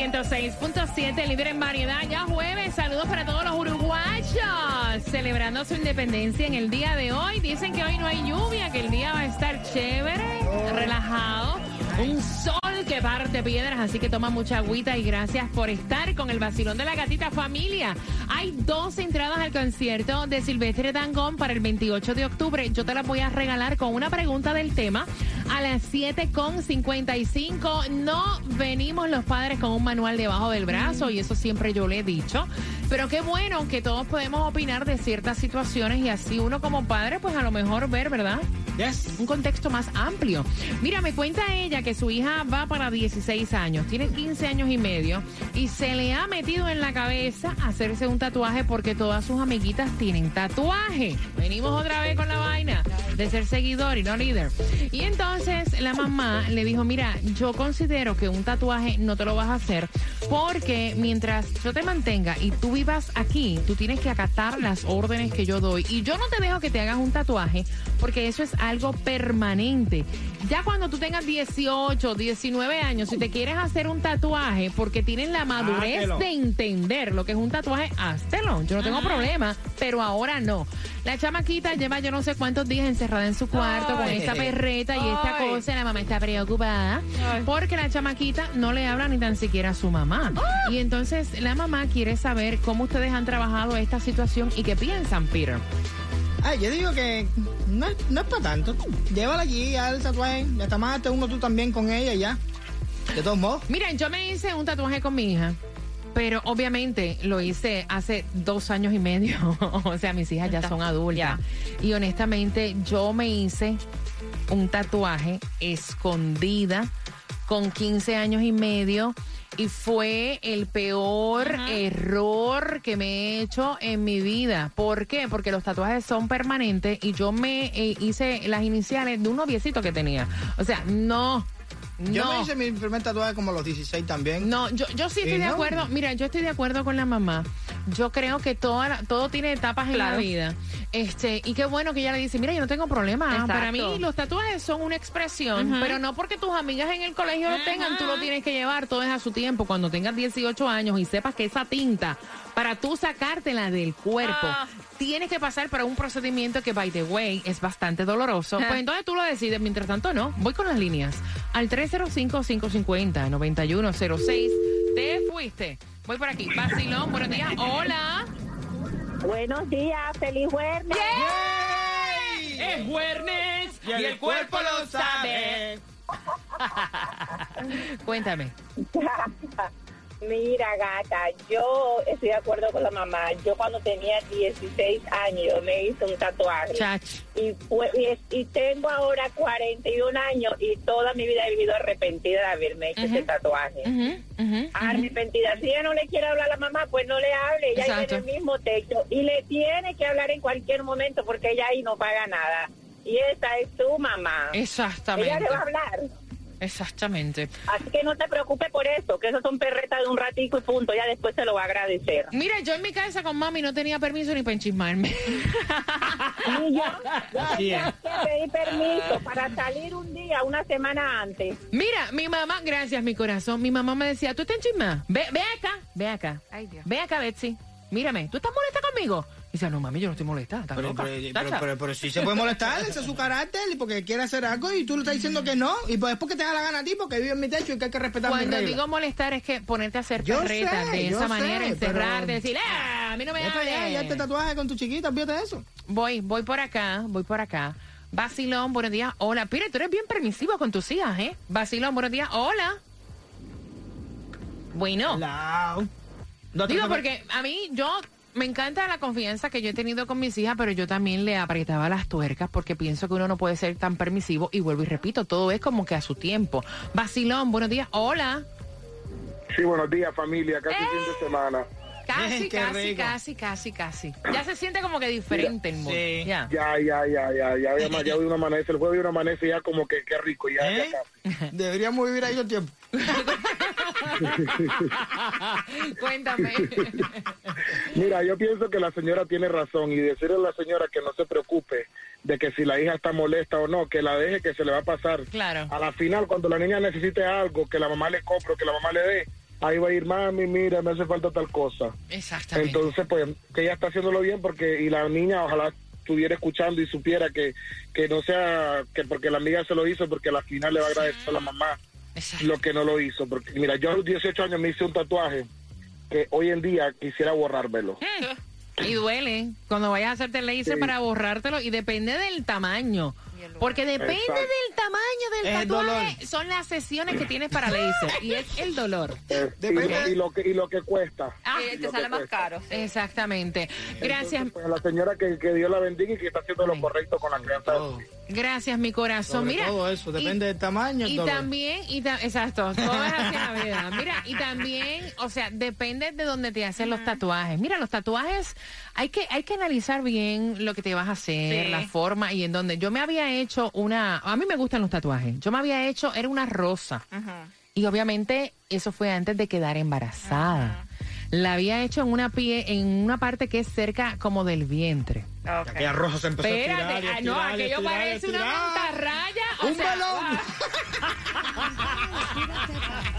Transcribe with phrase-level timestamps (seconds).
[0.00, 2.74] 106.7, líder en variedad, ya jueves.
[2.74, 7.38] Saludos para todos los uruguayos celebrando su independencia en el día de hoy.
[7.40, 10.40] Dicen que hoy no hay lluvia, que el día va a estar chévere,
[10.74, 11.60] relajado.
[12.02, 16.30] Un sol que parte piedras, así que toma mucha agüita y gracias por estar con
[16.30, 17.94] el vacilón de la gatita familia.
[18.28, 22.70] Hay dos entradas al concierto de Silvestre Dangón para el 28 de octubre.
[22.70, 25.04] Yo te las voy a regalar con una pregunta del tema
[25.50, 27.90] a las 7.55.
[27.90, 31.98] No venimos los padres con un manual debajo del brazo y eso siempre yo le
[31.98, 32.46] he dicho.
[32.90, 37.20] Pero qué bueno que todos podemos opinar de ciertas situaciones y así uno como padre
[37.20, 38.40] pues a lo mejor ver, ¿verdad?
[38.76, 39.14] Yes.
[39.18, 40.44] un contexto más amplio.
[40.82, 44.78] Mira, me cuenta ella que su hija va para 16 años, tiene 15 años y
[44.78, 45.22] medio
[45.54, 49.90] y se le ha metido en la cabeza hacerse un tatuaje porque todas sus amiguitas
[49.98, 51.16] tienen tatuaje.
[51.36, 52.82] Venimos otra vez con la vaina
[53.16, 54.50] de ser seguidor y no líder.
[54.90, 59.36] Y entonces la mamá le dijo, mira, yo considero que un tatuaje no te lo
[59.36, 59.88] vas a hacer
[60.30, 65.34] porque mientras yo te mantenga y tú vivas aquí, tú tienes que acatar las órdenes
[65.34, 65.84] que yo doy.
[65.90, 67.66] Y yo no te dejo que te hagas un tatuaje
[68.00, 70.06] porque eso es algo permanente.
[70.48, 75.28] Ya cuando tú tengas 18, 19 años, si te quieres hacer un tatuaje porque tienes
[75.28, 78.62] la madurez de entender lo que es un tatuaje, háztelo.
[78.62, 80.66] Yo no tengo problema, pero ahora no.
[81.04, 84.96] La chamaquita lleva yo no sé cuántos días encerrada en su cuarto con esta perreta
[84.96, 85.74] y esta cosa.
[85.74, 87.00] La mamá está preocupada
[87.32, 87.42] Ay.
[87.46, 90.32] porque la chamaquita no le habla ni tan siquiera a su mamá.
[90.70, 95.26] Y entonces la mamá quiere saber cómo ustedes han trabajado esta situación y qué piensan,
[95.26, 95.56] Peter.
[96.42, 97.26] Ay, yo digo que
[97.66, 98.76] no, es- no es para tanto.
[99.14, 100.46] Llévala allí, haz el tatuaje.
[100.56, 102.38] Ya está más, uno tú también con ella y ya.
[103.14, 103.62] De todos modos.
[103.68, 105.52] Miren, yo me hice un tatuaje con mi hija.
[106.14, 109.36] Pero obviamente lo hice hace dos años y medio.
[109.84, 111.38] o sea, mis hijas ya son adultas.
[111.82, 113.76] Y honestamente, yo me hice
[114.50, 116.90] un tatuaje escondida
[117.46, 119.14] con 15 años y medio.
[119.56, 124.70] Y fue el peor error que me he hecho en mi vida.
[124.74, 125.26] ¿Por qué?
[125.28, 129.82] Porque los tatuajes son permanentes y yo me eh, hice las iniciales de un noviecito
[129.82, 130.28] que tenía.
[130.56, 131.44] O sea, no.
[132.04, 132.32] Yo no.
[132.32, 134.48] me hice mi primer tatuaje como a los 16 también.
[134.48, 135.52] No, yo, yo sí estoy ¿Y de no?
[135.52, 135.86] acuerdo.
[135.88, 137.44] Mira, yo estoy de acuerdo con la mamá.
[137.88, 140.54] Yo creo que toda la- todo tiene etapas en la vida.
[140.92, 143.26] Este, y qué bueno que ella le dice, mira, yo no tengo problema.
[143.32, 143.52] Exacto.
[143.52, 147.50] Para mí los tatuajes son una expresión, pero no porque tus amigas en el colegio
[147.50, 149.64] lo tengan, tú lo tienes que llevar, todo es a su tiempo.
[149.64, 152.16] Cuando tengas 18 años y sepas que esa tinta,
[152.54, 154.66] para tú sacártela del cuerpo, Ah.
[154.98, 158.58] tienes que pasar por un procedimiento que, by the way, es bastante doloroso.
[158.58, 160.32] Pues entonces tú lo decides, mientras tanto no.
[160.38, 161.16] Voy con las líneas.
[161.52, 164.50] Al 305-550-9106.
[164.94, 165.78] Te fuiste.
[166.10, 166.48] Voy por aquí.
[166.56, 167.52] Vacilón, buenos días.
[167.56, 168.26] Hola.
[169.24, 170.96] Buenos días, feliz jueves.
[172.58, 175.78] Es Juernes Y el cuerpo lo sabe.
[178.04, 178.50] Cuéntame.
[180.20, 183.32] Mira, gata, yo estoy de acuerdo con la mamá.
[183.44, 186.74] Yo cuando tenía 16 años me hice un tatuaje.
[186.74, 187.02] Chach.
[187.36, 192.40] Y, fue- y, y tengo ahora 41 años y toda mi vida he vivido arrepentida
[192.40, 193.82] de haberme hecho ese tatuaje.
[194.74, 195.56] Arrepentida.
[195.60, 197.72] Si ella no le quiere hablar a la mamá, pues no le hable.
[197.72, 201.66] Ella en el mismo techo y le tiene que hablar en cualquier momento porque ella
[201.70, 202.68] ahí no paga nada.
[203.02, 204.50] y esa es tu mamá.
[204.52, 205.30] Exactamente.
[205.30, 206.00] Ella le va a hablar.
[206.60, 207.48] Exactamente.
[207.66, 210.60] Así que no te preocupes por eso, que eso son perretas de un ratico y
[210.60, 210.92] punto.
[210.94, 212.26] Ya después se lo va a agradecer.
[212.32, 215.14] Mira, yo en mi casa con mami no tenía permiso ni para enchismarme.
[216.60, 216.82] Y yo,
[217.32, 221.56] yo tenía que pedir permiso para salir un día, una semana antes.
[221.70, 223.62] Mira, mi mamá, gracias, mi corazón.
[223.62, 225.04] Mi mamá me decía, ¿tú estás enchismada?
[225.08, 226.40] Ve, ve acá, ve acá.
[226.50, 226.82] Ay, Dios.
[226.86, 227.56] Ve acá, Betsy.
[227.90, 229.26] Mírame, ¿tú estás molesta conmigo?
[229.50, 230.60] Y dice, no, mami, yo no estoy molesta.
[230.60, 233.74] ¿Estás Pero, pero, pero, pero, pero sí se puede molestar, ese es su carácter, y
[233.74, 236.36] porque quiere hacer algo y tú le estás diciendo que no, y pues es porque
[236.36, 237.98] te da la gana a ti, porque vive en mi techo y que hay que
[237.98, 242.14] respetar Cuando digo molestar es que ponerte a hacer sé, de esa sé, manera, encerrar,
[242.20, 243.12] pero- de decir, ¡ah!
[243.12, 243.92] A mí no me hables".
[243.92, 245.64] ya este tatuaje con tu chiquita, olvídate de eso.
[245.88, 247.74] Voy, voy por acá, voy por acá.
[248.12, 249.14] Basilón, buenos días.
[249.18, 249.46] Hola.
[249.46, 251.36] Pire, tú eres bien permisivo con tus hijas, ¿eh?
[251.48, 252.28] Basilón, buenos días.
[252.32, 252.76] Hola.
[254.74, 255.18] Bueno.
[256.56, 258.00] Te Digo, porque a mí, yo
[258.34, 261.36] me encanta la confianza que yo he tenido con mis hijas, pero yo también le
[261.36, 264.48] apretaba las tuercas porque pienso que uno no puede ser tan permisivo.
[264.52, 266.64] Y vuelvo y repito, todo es como que a su tiempo.
[266.94, 267.88] Basilón, buenos días.
[267.90, 268.42] Hola.
[269.56, 270.86] Sí, buenos días familia, casi ¡Eh!
[270.90, 271.64] fin de semana.
[272.06, 273.02] Casi, casi, rico.
[273.02, 274.12] casi, casi, casi.
[274.32, 275.92] Ya se siente como que diferente el.
[275.92, 276.24] Sí.
[276.26, 276.48] Ya.
[276.50, 279.48] Ya, ya, ya, ya, ya, ya, ya hoy un amanece, el jueves y un amanece
[279.48, 280.90] ya como que qué rico, ya, ¿Eh?
[280.90, 281.56] ya casi.
[281.56, 282.72] Deberíamos vivir ahí el tiempo.
[286.00, 286.52] Cuéntame.
[287.94, 291.12] Mira, yo pienso que la señora tiene razón y decirle a la señora que no
[291.12, 291.86] se preocupe
[292.22, 294.72] de que si la hija está molesta o no, que la deje que se le
[294.72, 295.24] va a pasar.
[295.24, 295.66] Claro.
[295.70, 298.64] A la final, cuando la niña necesite algo, que la mamá le compre, o que
[298.64, 299.26] la mamá le dé,
[299.60, 301.92] ahí va a ir, mami, mira, me hace falta tal cosa.
[302.10, 302.70] Exactamente.
[302.70, 306.86] Entonces, pues, que ella está haciéndolo bien porque, y la niña ojalá estuviera escuchando y
[306.86, 307.54] supiera que,
[307.94, 310.80] que no sea, que porque la amiga se lo hizo, porque a la final le
[310.80, 311.78] va a agradecer a la mamá
[312.14, 312.46] Exacto.
[312.46, 313.26] lo que no lo hizo.
[313.26, 315.44] Porque, mira, yo a los 18 años me hice un tatuaje
[316.10, 317.98] que hoy en día quisiera borrármelo.
[318.84, 320.80] Y duele cuando vayas a hacerte laser Sí.
[320.80, 323.14] para borrártelo y depende del tamaño.
[323.58, 324.40] Porque depende Exacto.
[324.42, 325.86] del tamaño del Es tatuaje.
[326.16, 326.26] dolor.
[326.28, 329.16] Son las sesiones que tienes para laser y es el dolor.
[329.28, 331.34] Eh, y, Depende- lo, y, lo que, y lo que cuesta.
[331.44, 332.36] Ah, Eh, te sale más cuesta.
[332.38, 332.60] caro.
[332.60, 332.66] sí.
[332.76, 333.68] Exactamente.
[334.00, 336.66] Gracias, Entonces, pues, a la señora que, que Dios la bendiga y que está haciendo
[336.66, 337.72] lo correcto con la crianza.
[338.28, 339.40] gracias mi corazón.
[339.42, 341.06] Sobre Mira, todo eso, y- depende del tamaño.
[341.06, 341.34] el Y dolor.
[341.34, 343.90] también, y ta- exacto, todo es así en la vida.
[343.96, 347.58] Mira, y también, o sea, depende de dónde te hacen los tatuajes.
[347.58, 348.54] Mira, los tatuajes,
[348.94, 351.70] hay que, hay que analizar bien lo que te vas a hacer, Sí.
[351.70, 352.78] la forma y en dónde.
[352.78, 355.38] Yo me había hecho una, a mí me gustan los tatuajes.
[355.40, 357.02] Yo me había hecho, era una rosa.
[357.74, 360.86] Y obviamente eso fue antes de quedar embarazada.
[361.30, 365.24] La había hecho en una pie, en una parte que es cerca como del vientre.
[365.44, 365.68] Ok.
[365.68, 368.44] Aquella roja se empezó a Espérate, estirar y ah, no, y aquello y parece una
[368.44, 369.42] mantarraya.
[369.62, 370.38] o ¡Un sea, balón!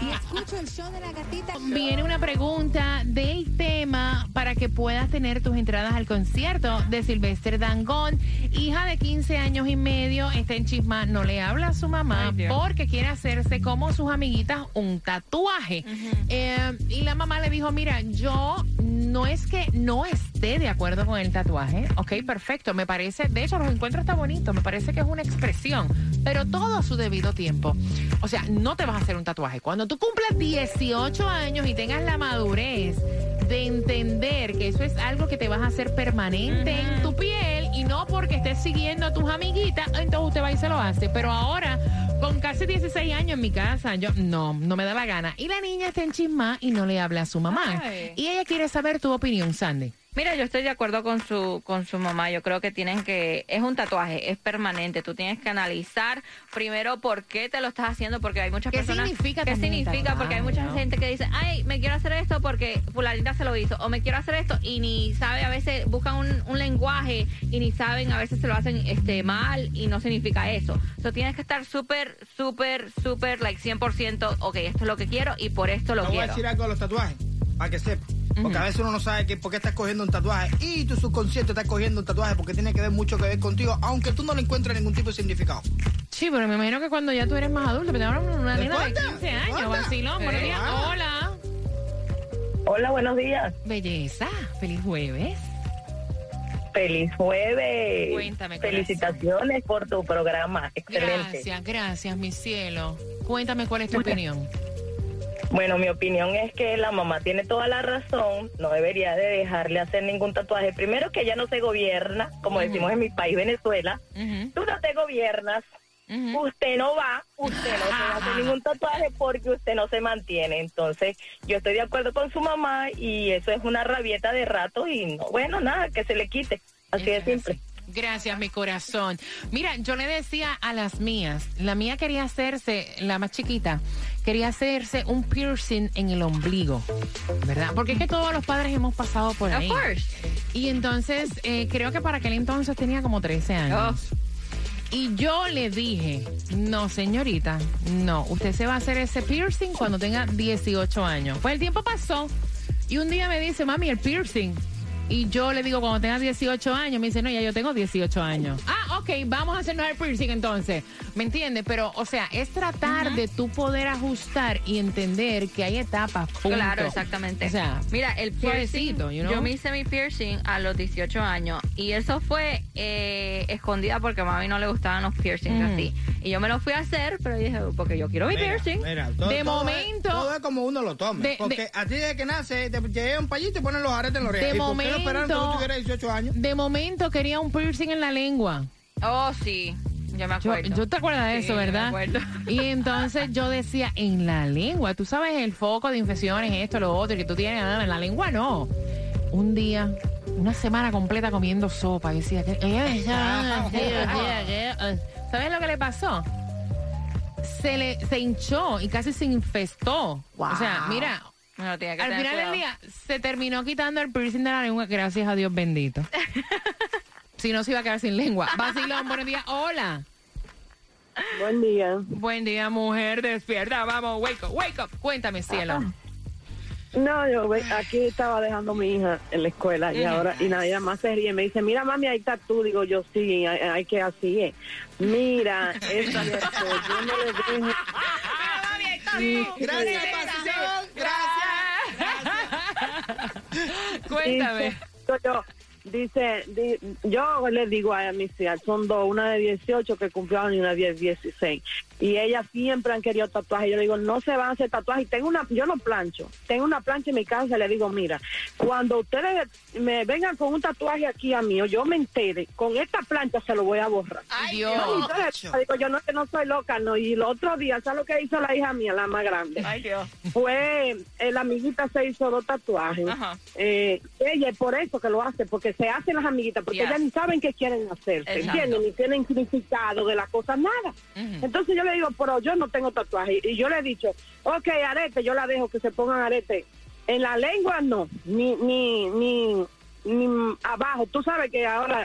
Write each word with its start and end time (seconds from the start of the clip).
Y 0.00 0.10
escucho 0.10 0.58
el 0.58 0.68
show 0.68 0.90
de 0.92 1.00
la 1.00 1.12
gatita. 1.12 1.54
Viene 1.72 2.02
una 2.02 2.18
pregunta 2.18 3.02
del 3.04 3.56
tema 3.56 4.28
para 4.32 4.54
que 4.54 4.68
puedas 4.68 5.08
tener 5.10 5.42
tus 5.42 5.56
entradas 5.56 5.94
al 5.94 6.06
concierto 6.06 6.80
de 6.88 7.02
Silvestre 7.02 7.58
Dangón. 7.58 8.18
Hija 8.52 8.86
de 8.86 8.96
15 8.96 9.38
años 9.38 9.68
y 9.68 9.76
medio, 9.76 10.30
está 10.30 10.54
en 10.54 10.64
chisma, 10.64 11.06
no 11.06 11.24
le 11.24 11.40
habla 11.40 11.68
a 11.68 11.74
su 11.74 11.88
mamá 11.88 12.32
Ay, 12.36 12.48
porque 12.48 12.86
quiere 12.86 13.08
hacerse 13.08 13.60
como 13.60 13.92
sus 13.92 14.10
amiguitas 14.10 14.66
un 14.74 15.00
tatuaje. 15.00 15.84
Eh, 16.28 16.78
y 16.88 17.02
la 17.02 17.14
mamá 17.14 17.40
le 17.40 17.50
dijo, 17.50 17.70
mira, 17.72 18.00
yo 18.00 18.56
no 19.12 19.26
es 19.26 19.46
que 19.46 19.66
no 19.74 20.06
esté 20.06 20.58
de 20.58 20.70
acuerdo 20.70 21.04
con 21.04 21.18
el 21.20 21.30
tatuaje, 21.30 21.86
ok, 21.96 22.24
perfecto, 22.26 22.72
me 22.72 22.86
parece, 22.86 23.28
de 23.28 23.44
hecho 23.44 23.58
los 23.58 23.70
encuentros 23.70 24.00
está 24.00 24.14
bonito, 24.14 24.54
me 24.54 24.62
parece 24.62 24.94
que 24.94 25.00
es 25.00 25.06
una 25.06 25.20
expresión, 25.20 25.86
pero 26.24 26.46
todo 26.46 26.78
a 26.78 26.82
su 26.82 26.96
debido 26.96 27.34
tiempo. 27.34 27.76
O 28.22 28.28
sea, 28.28 28.42
no 28.48 28.74
te 28.74 28.86
vas 28.86 28.96
a 28.96 28.98
hacer 29.00 29.16
un 29.16 29.24
tatuaje. 29.24 29.60
Cuando 29.60 29.86
tú 29.86 29.98
cumplas 29.98 30.38
18 30.38 31.28
años 31.28 31.66
y 31.66 31.74
tengas 31.74 32.02
la 32.04 32.16
madurez 32.16 32.96
de 33.48 33.66
entender 33.66 34.56
que 34.56 34.68
eso 34.68 34.82
es 34.82 34.96
algo 34.96 35.28
que 35.28 35.36
te 35.36 35.48
vas 35.48 35.60
a 35.60 35.66
hacer 35.66 35.94
permanente 35.94 36.80
en 36.80 37.02
tu 37.02 37.14
piel 37.14 37.68
y 37.74 37.84
no 37.84 38.06
porque 38.06 38.36
estés 38.36 38.62
siguiendo 38.62 39.04
a 39.04 39.12
tus 39.12 39.28
amiguitas, 39.28 39.88
entonces 39.88 40.28
usted 40.28 40.42
va 40.42 40.52
y 40.52 40.56
se 40.56 40.70
lo 40.70 40.78
hace. 40.78 41.10
Pero 41.10 41.30
ahora, 41.30 41.78
con 42.22 42.38
casi 42.38 42.66
16 42.66 43.14
años 43.14 43.32
en 43.32 43.40
mi 43.40 43.50
casa, 43.50 43.96
yo 43.96 44.10
no, 44.14 44.54
no 44.54 44.76
me 44.76 44.84
da 44.84 44.94
la 44.94 45.06
gana. 45.06 45.34
Y 45.38 45.48
la 45.48 45.60
niña 45.60 45.88
está 45.88 46.04
en 46.04 46.12
chisma 46.12 46.56
y 46.60 46.70
no 46.70 46.86
le 46.86 47.00
habla 47.00 47.22
a 47.22 47.26
su 47.26 47.40
mamá. 47.40 47.80
Ay. 47.82 48.12
Y 48.14 48.28
ella 48.28 48.44
quiere 48.44 48.68
saber 48.68 49.00
tu 49.00 49.12
opinión, 49.12 49.52
Sandy. 49.54 49.92
Mira, 50.14 50.34
yo 50.34 50.44
estoy 50.44 50.62
de 50.62 50.68
acuerdo 50.68 51.02
con 51.02 51.20
su 51.26 51.62
con 51.64 51.86
su 51.86 51.98
mamá. 51.98 52.30
Yo 52.30 52.42
creo 52.42 52.60
que 52.60 52.70
tienen 52.70 53.02
que 53.02 53.46
es 53.48 53.62
un 53.62 53.76
tatuaje, 53.76 54.30
es 54.30 54.36
permanente. 54.36 55.00
Tú 55.02 55.14
tienes 55.14 55.38
que 55.40 55.48
analizar 55.48 56.22
primero 56.52 57.00
por 57.00 57.24
qué 57.24 57.48
te 57.48 57.62
lo 57.62 57.68
estás 57.68 57.88
haciendo, 57.92 58.20
porque 58.20 58.42
hay 58.42 58.50
muchas 58.50 58.72
¿Qué 58.72 58.78
personas. 58.80 59.08
significa 59.08 59.44
¿Qué 59.46 59.56
significa? 59.56 60.14
Porque 60.16 60.34
hay 60.34 60.40
tatuaje, 60.40 60.42
mucha 60.42 60.64
no? 60.64 60.74
gente 60.74 60.98
que 60.98 61.08
dice, 61.08 61.26
ay, 61.32 61.64
me 61.64 61.80
quiero 61.80 61.94
hacer 61.94 62.12
esto 62.12 62.42
porque 62.42 62.82
fulanita 62.92 63.32
se 63.32 63.44
lo 63.46 63.56
hizo, 63.56 63.74
o 63.76 63.88
me 63.88 64.02
quiero 64.02 64.18
hacer 64.18 64.34
esto 64.34 64.58
y 64.60 64.80
ni 64.80 65.14
sabe. 65.14 65.44
A 65.44 65.48
veces 65.48 65.86
buscan 65.86 66.16
un, 66.16 66.42
un 66.46 66.58
lenguaje 66.58 67.26
y 67.50 67.58
ni 67.60 67.72
saben. 67.72 68.12
A 68.12 68.18
veces 68.18 68.38
se 68.38 68.48
lo 68.48 68.54
hacen 68.54 68.86
este 68.86 69.22
mal 69.22 69.70
y 69.72 69.86
no 69.86 69.98
significa 69.98 70.50
eso. 70.52 70.74
Entonces 70.90 71.14
tienes 71.14 71.34
que 71.36 71.40
estar 71.40 71.64
súper, 71.64 72.18
súper, 72.36 72.92
súper, 73.02 73.40
like 73.40 73.58
100%. 73.62 74.36
Ok, 74.40 74.56
esto 74.56 74.78
es 74.80 74.86
lo 74.86 74.96
que 74.98 75.06
quiero 75.06 75.34
y 75.38 75.48
por 75.48 75.70
esto 75.70 75.94
lo 75.94 76.02
Te 76.02 76.08
voy 76.08 76.16
a 76.18 76.20
quiero. 76.20 76.32
decir 76.34 76.46
algo 76.46 76.62
de 76.64 76.68
los 76.68 76.78
tatuajes, 76.78 77.16
para 77.56 77.70
que 77.70 77.78
sepa. 77.78 78.04
Porque 78.40 78.58
a 78.58 78.64
veces 78.64 78.80
uno 78.80 78.90
no 78.90 79.00
sabe 79.00 79.26
que, 79.26 79.36
por 79.36 79.50
qué 79.50 79.58
estás 79.58 79.74
cogiendo 79.74 80.04
un 80.04 80.10
tatuaje 80.10 80.50
y 80.60 80.84
tu 80.84 80.96
subconsciente 80.96 81.52
está 81.52 81.64
cogiendo 81.64 82.00
un 82.00 82.06
tatuaje 82.06 82.34
porque 82.34 82.54
tiene 82.54 82.72
que 82.72 82.80
ver 82.80 82.90
mucho 82.90 83.16
que 83.16 83.24
ver 83.24 83.38
contigo, 83.38 83.78
aunque 83.82 84.12
tú 84.12 84.22
no 84.22 84.34
le 84.34 84.42
encuentres 84.42 84.76
ningún 84.76 84.94
tipo 84.94 85.10
de 85.10 85.14
significado. 85.14 85.62
Sí, 86.10 86.28
pero 86.30 86.46
me 86.48 86.54
imagino 86.54 86.80
que 86.80 86.88
cuando 86.88 87.12
ya 87.12 87.26
tú 87.26 87.36
eres 87.36 87.50
más 87.50 87.68
adulto, 87.68 87.92
pero 87.92 88.06
ahora 88.06 88.20
una 88.20 88.56
¿Te 88.56 88.62
nena 88.62 88.78
de 88.78 88.88
importa? 88.88 89.08
15 89.08 89.20
¿Te 89.20 89.30
años, 89.30 89.68
vacilón, 89.68 90.24
buenos 90.24 90.42
días. 90.42 90.60
Hola. 90.86 91.32
Hola, 92.64 92.90
buenos 92.90 93.16
días. 93.16 93.52
Belleza, 93.64 94.28
feliz 94.60 94.80
jueves. 94.82 95.36
Feliz 96.72 97.10
jueves. 97.16 98.12
Cuéntame, 98.12 98.58
corazón. 98.58 98.84
Felicitaciones 98.84 99.64
por 99.64 99.86
tu 99.88 100.02
programa. 100.04 100.70
Excelente. 100.74 101.16
Gracias, 101.32 101.64
gracias, 101.64 102.16
mi 102.16 102.32
cielo. 102.32 102.96
Cuéntame 103.26 103.66
cuál 103.66 103.82
es 103.82 103.90
tu 103.90 104.00
opinión. 104.00 104.48
Bueno, 105.52 105.76
mi 105.76 105.90
opinión 105.90 106.34
es 106.34 106.52
que 106.54 106.78
la 106.78 106.92
mamá 106.92 107.20
tiene 107.20 107.44
toda 107.44 107.68
la 107.68 107.82
razón. 107.82 108.50
No 108.58 108.70
debería 108.70 109.14
de 109.16 109.26
dejarle 109.26 109.80
hacer 109.80 110.02
ningún 110.02 110.32
tatuaje. 110.32 110.72
Primero 110.72 111.12
que 111.12 111.20
ella 111.20 111.36
no 111.36 111.46
se 111.46 111.60
gobierna, 111.60 112.30
como 112.42 112.60
decimos 112.60 112.90
en 112.90 112.98
mi 112.98 113.10
país, 113.10 113.36
Venezuela. 113.36 114.00
Ujú, 114.12 114.50
Tú 114.54 114.64
no 114.64 114.80
te 114.80 114.94
gobiernas. 114.94 115.62
Usted 116.08 116.76
no 116.76 116.94
va, 116.96 117.22
usted 117.36 117.70
no 117.78 117.86
se 117.86 118.26
hacer 118.26 118.36
ningún 118.36 118.60
tatuaje 118.60 119.08
porque 119.16 119.50
usted 119.50 119.74
no 119.74 119.88
se 119.88 120.00
mantiene. 120.00 120.60
Entonces, 120.60 121.16
yo 121.46 121.58
estoy 121.58 121.74
de 121.74 121.82
acuerdo 121.82 122.12
con 122.12 122.30
su 122.30 122.40
mamá 122.40 122.90
y 122.90 123.30
eso 123.30 123.50
es 123.50 123.62
una 123.62 123.84
rabieta 123.84 124.32
de 124.32 124.44
rato 124.44 124.86
y 124.86 125.16
no, 125.16 125.24
bueno, 125.30 125.60
nada, 125.60 125.88
que 125.90 126.04
se 126.04 126.14
le 126.14 126.28
quite. 126.28 126.60
Así 126.90 127.06
de 127.06 127.24
simple. 127.24 127.54
así. 127.54 127.72
Gracias, 127.88 128.38
mi 128.38 128.48
corazón. 128.48 129.18
Mira, 129.50 129.76
yo 129.76 129.96
le 129.96 130.06
decía 130.06 130.52
a 130.60 130.72
las 130.72 131.00
mías, 131.00 131.48
la 131.58 131.74
mía 131.74 131.96
quería 131.96 132.24
hacerse, 132.24 132.86
la 133.00 133.18
más 133.18 133.30
chiquita, 133.32 133.80
quería 134.24 134.48
hacerse 134.48 135.04
un 135.06 135.22
piercing 135.24 135.90
en 135.94 136.10
el 136.10 136.22
ombligo, 136.22 136.82
¿verdad? 137.46 137.70
Porque 137.74 137.92
es 137.92 137.98
que 137.98 138.06
todos 138.06 138.32
los 138.32 138.44
padres 138.44 138.72
hemos 138.74 138.94
pasado 138.94 139.34
por 139.34 139.50
Of 139.50 139.56
ahí. 139.56 139.68
course. 139.68 140.04
Y 140.54 140.68
entonces, 140.68 141.30
eh, 141.42 141.68
creo 141.70 141.92
que 141.92 142.00
para 142.00 142.18
aquel 142.18 142.32
entonces 142.34 142.76
tenía 142.76 143.02
como 143.02 143.20
13 143.20 143.54
años. 143.54 144.08
Y 144.90 145.14
yo 145.14 145.48
le 145.48 145.70
dije, 145.70 146.22
no, 146.54 146.88
señorita, 146.90 147.58
no, 147.92 148.26
usted 148.28 148.52
se 148.54 148.66
va 148.66 148.74
a 148.74 148.76
hacer 148.76 148.98
ese 148.98 149.22
piercing 149.22 149.72
cuando 149.72 149.98
tenga 149.98 150.26
18 150.26 151.04
años. 151.04 151.38
Pues 151.40 151.54
el 151.54 151.60
tiempo 151.60 151.82
pasó 151.82 152.28
y 152.90 152.98
un 152.98 153.08
día 153.08 153.26
me 153.28 153.40
dice, 153.40 153.64
mami, 153.64 153.88
el 153.88 153.96
piercing. 153.98 154.54
Y 155.08 155.28
yo 155.30 155.52
le 155.52 155.62
digo, 155.62 155.80
cuando 155.80 156.00
tenga 156.00 156.18
18 156.18 156.74
años, 156.74 157.00
me 157.00 157.06
dice, 157.08 157.22
no, 157.22 157.30
ya 157.30 157.40
yo 157.40 157.52
tengo 157.54 157.72
18 157.74 158.22
años. 158.22 158.60
Ah, 158.66 158.81
ok, 159.02 159.10
vamos 159.26 159.56
a 159.56 159.60
hacernos 159.60 159.86
el 159.88 159.96
piercing 159.96 160.30
entonces. 160.30 160.82
¿Me 161.14 161.24
entiendes? 161.24 161.64
Pero, 161.66 161.92
o 161.96 162.04
sea, 162.06 162.28
es 162.32 162.48
tratar 162.50 163.12
de 163.14 163.28
tú 163.28 163.48
poder 163.48 163.86
ajustar 163.88 164.60
y 164.64 164.78
entender 164.78 165.48
que 165.48 165.64
hay 165.64 165.76
etapas. 165.78 166.28
punto. 166.30 166.56
Claro, 166.56 166.86
exactamente. 166.86 167.46
O 167.46 167.50
sea, 167.50 167.80
mira, 167.90 168.12
el 168.12 168.32
piercing, 168.32 168.50
suavecito, 168.96 169.10
you 169.10 169.22
know? 169.22 169.32
yo 169.34 169.42
me 169.42 169.50
hice 169.50 169.70
mi 169.72 169.84
piercing 169.84 170.38
a 170.44 170.58
los 170.58 170.76
18 170.76 171.20
años 171.20 171.60
y 171.76 171.92
eso 171.92 172.20
fue 172.20 172.62
eh, 172.74 173.44
escondida 173.48 174.00
porque 174.00 174.22
a 174.22 174.24
mami 174.24 174.48
no 174.48 174.58
le 174.58 174.66
gustaban 174.68 175.02
los 175.02 175.14
piercings 175.16 175.60
Mm. 175.60 175.72
así. 175.74 175.94
Y 176.22 176.30
yo 176.30 176.40
me 176.40 176.48
lo 176.48 176.60
fui 176.60 176.72
a 176.72 176.78
hacer, 176.78 177.18
pero 177.22 177.36
dije, 177.36 177.58
porque 177.76 177.98
yo 177.98 178.08
quiero 178.08 178.26
mi 178.28 178.36
Mira, 178.36 178.46
piercing. 178.48 178.80
mira, 178.82 179.10
todo- 179.16 179.28
De 179.28 179.42
todo 179.44 179.58
momento- 179.58 180.08
Es, 180.08 180.14
todo 180.14 180.34
es 180.34 180.40
como 180.40 180.64
uno 180.64 180.80
lo 180.82 180.96
tome. 180.96 181.28
De- 181.28 181.36
porque 181.36 181.62
de- 181.62 181.70
a 181.74 181.84
ti 181.84 181.94
desde 181.94 182.16
que 182.16 182.24
nace, 182.24 182.70
te 182.70 182.80
llega 182.80 183.18
un 183.18 183.28
payito 183.28 183.58
y 183.58 183.62
ponen 183.62 183.82
los 183.82 183.92
aretes 183.92 184.20
en 184.20 184.26
oreja. 184.26 184.46
De 184.46 184.54
¿Y 184.54 184.58
por 184.58 184.76
qué 184.78 184.84
no 184.90 184.96
esperaron 184.96 185.28
que 185.28 185.34
tú 185.34 185.38
momento- 185.40 185.54
tuvieras 185.58 185.76
18 185.78 186.10
años? 186.12 186.34
de 186.36 186.54
momento 186.54 187.10
quería 187.10 187.40
un 187.40 187.50
piercing 187.52 187.90
en 187.90 188.00
la 188.00 188.10
lengua. 188.12 188.64
Oh, 189.02 189.32
sí, 189.42 189.74
yo 190.16 190.28
me 190.28 190.34
Yo, 190.40 190.52
acuerdo. 190.52 190.76
yo 190.76 190.88
te 190.88 190.96
acuerdas 190.96 191.26
de 191.32 191.38
Sí, 191.40 191.44
eso, 191.46 191.54
me 191.54 191.66
¿verdad? 191.66 191.88
acuerdo. 191.88 192.20
Y 192.48 192.58
entonces 192.60 193.30
yo 193.32 193.48
decía, 193.48 193.92
en 193.96 194.26
la 194.26 194.46
lengua, 194.46 194.94
tú 194.94 195.04
sabes 195.04 195.34
el 195.42 195.52
foco 195.52 195.90
de 195.90 195.98
infecciones, 195.98 196.52
esto, 196.52 196.78
lo 196.80 196.94
otro, 196.96 197.16
que 197.16 197.24
tú 197.24 197.34
tienes, 197.34 197.62
en 197.62 197.88
la 197.88 197.98
lengua 197.98 198.30
no. 198.30 198.68
Un 199.32 199.54
día, 199.54 199.90
una 200.36 200.52
semana 200.54 200.90
completa 200.92 201.30
comiendo 201.30 201.68
sopa, 201.68 202.12
y 202.12 202.18
decía, 202.20 202.44
me 202.62 202.80
así, 202.80 203.04
así. 203.08 203.76
¿sabes 205.30 205.50
lo 205.52 205.58
que 205.58 205.66
le 205.66 205.78
pasó? 205.78 206.22
Se 207.60 207.76
le 207.78 207.98
se 208.06 208.18
hinchó 208.18 208.80
y 208.80 208.88
casi 208.88 209.12
se 209.12 209.24
infestó. 209.24 210.22
O 210.36 210.56
sea, 210.56 210.86
mira, 210.88 211.22
No, 211.56 211.70
al 211.70 211.78
final 211.78 212.36
del 212.36 212.52
día 212.52 212.78
se 213.06 213.18
terminó 213.18 213.64
quitando 213.64 214.00
el 214.00 214.12
piercing 214.12 214.44
de 214.44 214.50
la 214.50 214.62
lengua, 214.62 214.86
gracias 214.86 215.26
a 215.26 215.34
Dios 215.34 215.52
bendito. 215.52 216.02
si 217.42 217.52
no 217.52 217.64
se 217.64 217.72
iba 217.72 217.80
a 217.80 217.82
quedar 217.82 217.98
sin 217.98 218.16
lengua. 218.16 218.48
Vacilón, 218.56 219.08
buenos 219.08 219.26
días. 219.26 219.42
Hola. 219.48 220.04
Buen 221.40 221.60
día. 221.60 221.98
Buen 222.00 222.44
día, 222.44 222.70
mujer. 222.70 223.20
Despierta. 223.20 223.84
Vamos, 223.84 224.22
wake 224.22 224.44
up, 224.44 224.54
wake 224.54 224.78
up. 224.80 224.88
Cuéntame, 225.00 225.42
cielo. 225.42 225.80
No, 226.94 227.28
yo 227.28 227.52
aquí 227.74 228.04
estaba 228.04 228.40
dejando 228.40 228.72
a 228.72 228.74
mi 228.74 228.94
hija 228.94 229.18
en 229.30 229.42
la 229.42 229.48
escuela 229.48 229.94
y 229.94 230.04
ahora, 230.04 230.36
y 230.38 230.44
nada, 230.44 230.66
ella 230.66 230.78
más 230.78 231.00
se 231.00 231.14
ríe. 231.14 231.32
Me 231.32 231.42
dice, 231.42 231.62
mira, 231.62 231.84
mami, 231.84 232.06
ahí 232.06 232.18
está 232.18 232.36
tú. 232.36 232.62
Digo, 232.62 232.84
yo 232.84 233.02
sí, 233.12 233.44
hay, 233.46 233.58
hay 233.58 233.84
que 233.86 234.00
así 234.00 234.40
es. 234.40 234.54
Mira, 234.98 235.70
es 235.90 236.10
cierto, 236.10 236.48
yo 236.88 237.00
no 237.02 237.16
le 237.16 237.24
dejo. 237.32 237.42
Gracias, 239.58 240.04
pasión. 240.12 240.86
Gracias. 240.94 241.42
Cuéntame. 244.08 244.64
Dice, 244.64 244.78
yo, 245.24 245.44
dice, 245.84 246.44
di- 246.46 246.78
yo 247.02 247.48
le 247.48 247.66
digo 247.66 247.92
a 247.92 248.12
mis 248.12 248.30
hijas, 248.40 248.60
son 248.64 248.86
dos, 248.86 249.08
una 249.08 249.32
de 249.32 249.38
18 249.38 249.96
que 249.96 250.10
cumplió 250.10 250.50
y 250.52 250.58
una 250.60 250.74
de 250.74 250.94
16. 250.94 251.62
Y 252.02 252.18
ellas 252.18 252.44
siempre 252.50 252.92
han 252.92 253.00
querido 253.00 253.28
tatuajes. 253.28 253.70
Yo 253.70 253.76
le 253.76 253.82
digo, 253.82 253.96
no 253.96 254.20
se 254.20 254.32
van 254.36 254.48
a 254.48 254.52
hacer 254.52 254.68
tatuajes. 254.68 255.04
Y 255.04 255.06
tengo 255.06 255.28
una, 255.28 255.46
yo 255.50 255.66
no 255.66 255.76
plancho. 255.76 256.28
Tengo 256.48 256.64
una 256.64 256.80
plancha 256.80 257.10
en 257.10 257.14
mi 257.16 257.24
casa. 257.24 257.56
Le 257.56 257.68
digo, 257.68 257.88
mira, 257.90 258.20
cuando 258.56 258.98
ustedes 258.98 259.48
me 259.78 260.04
vengan 260.04 260.36
con 260.36 260.52
un 260.52 260.60
tatuaje 260.60 261.06
aquí 261.06 261.32
a 261.32 261.42
mí, 261.42 261.62
o 261.62 261.66
yo 261.66 261.84
me 261.84 261.94
entere, 261.94 262.48
con 262.56 262.76
esta 262.76 262.98
plancha 263.02 263.40
se 263.40 263.54
lo 263.54 263.62
voy 263.62 263.78
a 263.78 263.86
borrar. 263.86 264.24
Dios. 264.50 264.72
Y 264.74 265.00
entonces, 265.00 265.52
digo, 265.60 265.74
yo 265.76 265.88
no, 265.88 266.00
que 266.00 266.12
no 266.12 266.26
soy 266.26 266.44
loca, 266.46 266.80
no. 266.80 266.96
Y 266.96 267.12
el 267.12 267.22
otro 267.22 267.56
día, 267.56 267.80
¿sabes 267.80 268.00
lo 268.00 268.04
que 268.04 268.20
hizo 268.20 268.40
la 268.40 268.52
hija 268.54 268.72
mía, 268.72 268.92
la 268.94 269.06
más 269.06 269.22
grande? 269.22 269.62
Ay, 269.64 269.82
Dios. 269.82 270.08
Fue, 270.32 270.96
eh, 271.20 271.30
la 271.30 271.42
amiguita 271.42 271.86
se 271.88 272.04
hizo 272.06 272.30
dos 272.32 272.44
tatuajes. 272.44 273.08
Ajá. 273.08 273.38
Eh, 273.54 274.02
ella 274.18 274.48
es 274.48 274.56
por 274.58 274.74
eso 274.74 274.98
que 274.98 275.08
lo 275.08 275.22
hace, 275.22 275.46
porque 275.46 275.72
se 275.72 275.88
hacen 275.88 276.16
las 276.16 276.24
amiguitas, 276.24 276.64
porque 276.64 276.80
Yes. 276.80 276.88
ellas 276.88 277.00
ni 277.00 277.10
saben 277.10 277.40
qué 277.40 277.52
quieren 277.52 277.86
hacer, 277.92 278.22
Exacto. 278.22 278.40
¿entienden? 278.40 278.82
Ni 278.82 278.90
tienen 278.92 279.26
significado 279.26 280.04
de 280.06 280.16
la 280.16 280.26
cosa, 280.26 280.56
nada. 280.56 280.92
Entonces 281.14 281.76
yo 281.76 281.84
le 281.84 281.91
digo, 281.92 282.08
pero 282.16 282.38
yo 282.40 282.56
no 282.56 282.68
tengo 282.68 282.90
tatuaje. 282.90 283.40
Y 283.42 283.56
yo 283.56 283.68
le 283.68 283.78
he 283.78 283.82
dicho, 283.82 284.10
ok, 284.42 284.68
arete, 284.86 285.22
yo 285.22 285.34
la 285.34 285.46
dejo 285.46 285.68
que 285.68 285.80
se 285.80 285.90
pongan 285.90 286.20
arete. 286.20 286.64
En 287.06 287.22
la 287.22 287.36
lengua 287.36 287.80
no, 287.80 288.08
ni, 288.24 288.54
ni, 288.56 289.08
ni, 289.10 289.66
ni 290.04 290.56
abajo. 290.62 291.06
Tú 291.06 291.22
sabes 291.22 291.50
que 291.50 291.66
ahora... 291.66 292.00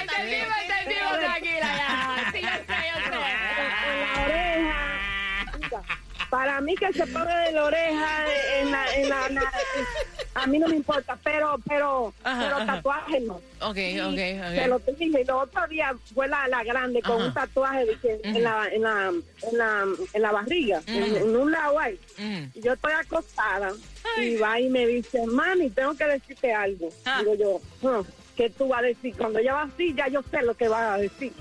Entendimos, 0.00 0.56
entendimos, 0.62 1.18
tranquila 1.18 1.76
ya. 1.76 2.30
Sí, 2.32 2.40
yo 2.40 2.48
sé, 2.48 2.74
yo 2.94 3.47
Para 6.30 6.60
mí 6.60 6.74
que 6.74 6.92
se 6.92 7.06
ponga 7.06 7.38
de 7.46 7.52
la 7.52 7.64
oreja, 7.64 8.24
en 8.60 8.70
la, 8.70 8.94
en 8.96 9.08
la, 9.08 9.52
a 10.34 10.46
mí 10.46 10.58
no 10.58 10.68
me 10.68 10.76
importa, 10.76 11.18
pero, 11.24 11.58
pero, 11.66 12.12
Ajá, 12.22 12.42
pero 12.44 12.56
ajá. 12.56 12.66
tatuajes 12.76 13.22
no. 13.22 13.40
Ok, 13.62 13.76
Sí, 13.76 13.98
ok, 14.00 14.14
Se 14.14 14.68
lo 14.68 14.78
dije, 14.80 15.04
y 15.06 15.16
el 15.22 15.30
otro 15.30 15.66
día 15.68 15.94
fue 16.14 16.28
la, 16.28 16.46
la 16.48 16.62
grande 16.64 17.00
con 17.00 17.16
Ajá. 17.16 17.24
un 17.26 17.32
tatuaje 17.34 17.86
en, 18.22 18.42
la, 18.44 18.68
en, 18.70 18.82
la, 18.82 19.12
en, 19.50 19.58
la, 19.58 19.86
en 20.12 20.22
la 20.22 20.32
barriga, 20.32 20.82
en, 20.86 21.16
en 21.16 21.36
un 21.36 21.50
lado 21.50 21.78
ahí. 21.78 21.98
Y 22.54 22.60
yo 22.60 22.74
estoy 22.74 22.92
acostada 22.92 23.72
y 24.20 24.36
va 24.36 24.60
y 24.60 24.68
me 24.68 24.86
dice, 24.86 25.24
mami, 25.26 25.70
tengo 25.70 25.94
que 25.96 26.04
decirte 26.04 26.52
algo. 26.52 26.90
Ah. 27.06 27.20
Digo 27.20 27.34
yo, 27.34 27.88
"Ah, 27.88 28.02
¿qué 28.36 28.50
tú 28.50 28.68
vas 28.68 28.80
a 28.80 28.86
decir? 28.86 29.14
Cuando 29.16 29.38
ella 29.38 29.54
va 29.54 29.62
así, 29.62 29.94
ya 29.94 30.08
yo 30.08 30.22
sé 30.30 30.42
lo 30.42 30.54
que 30.54 30.68
va 30.68 30.94
a 30.94 30.98
decir. 30.98 31.32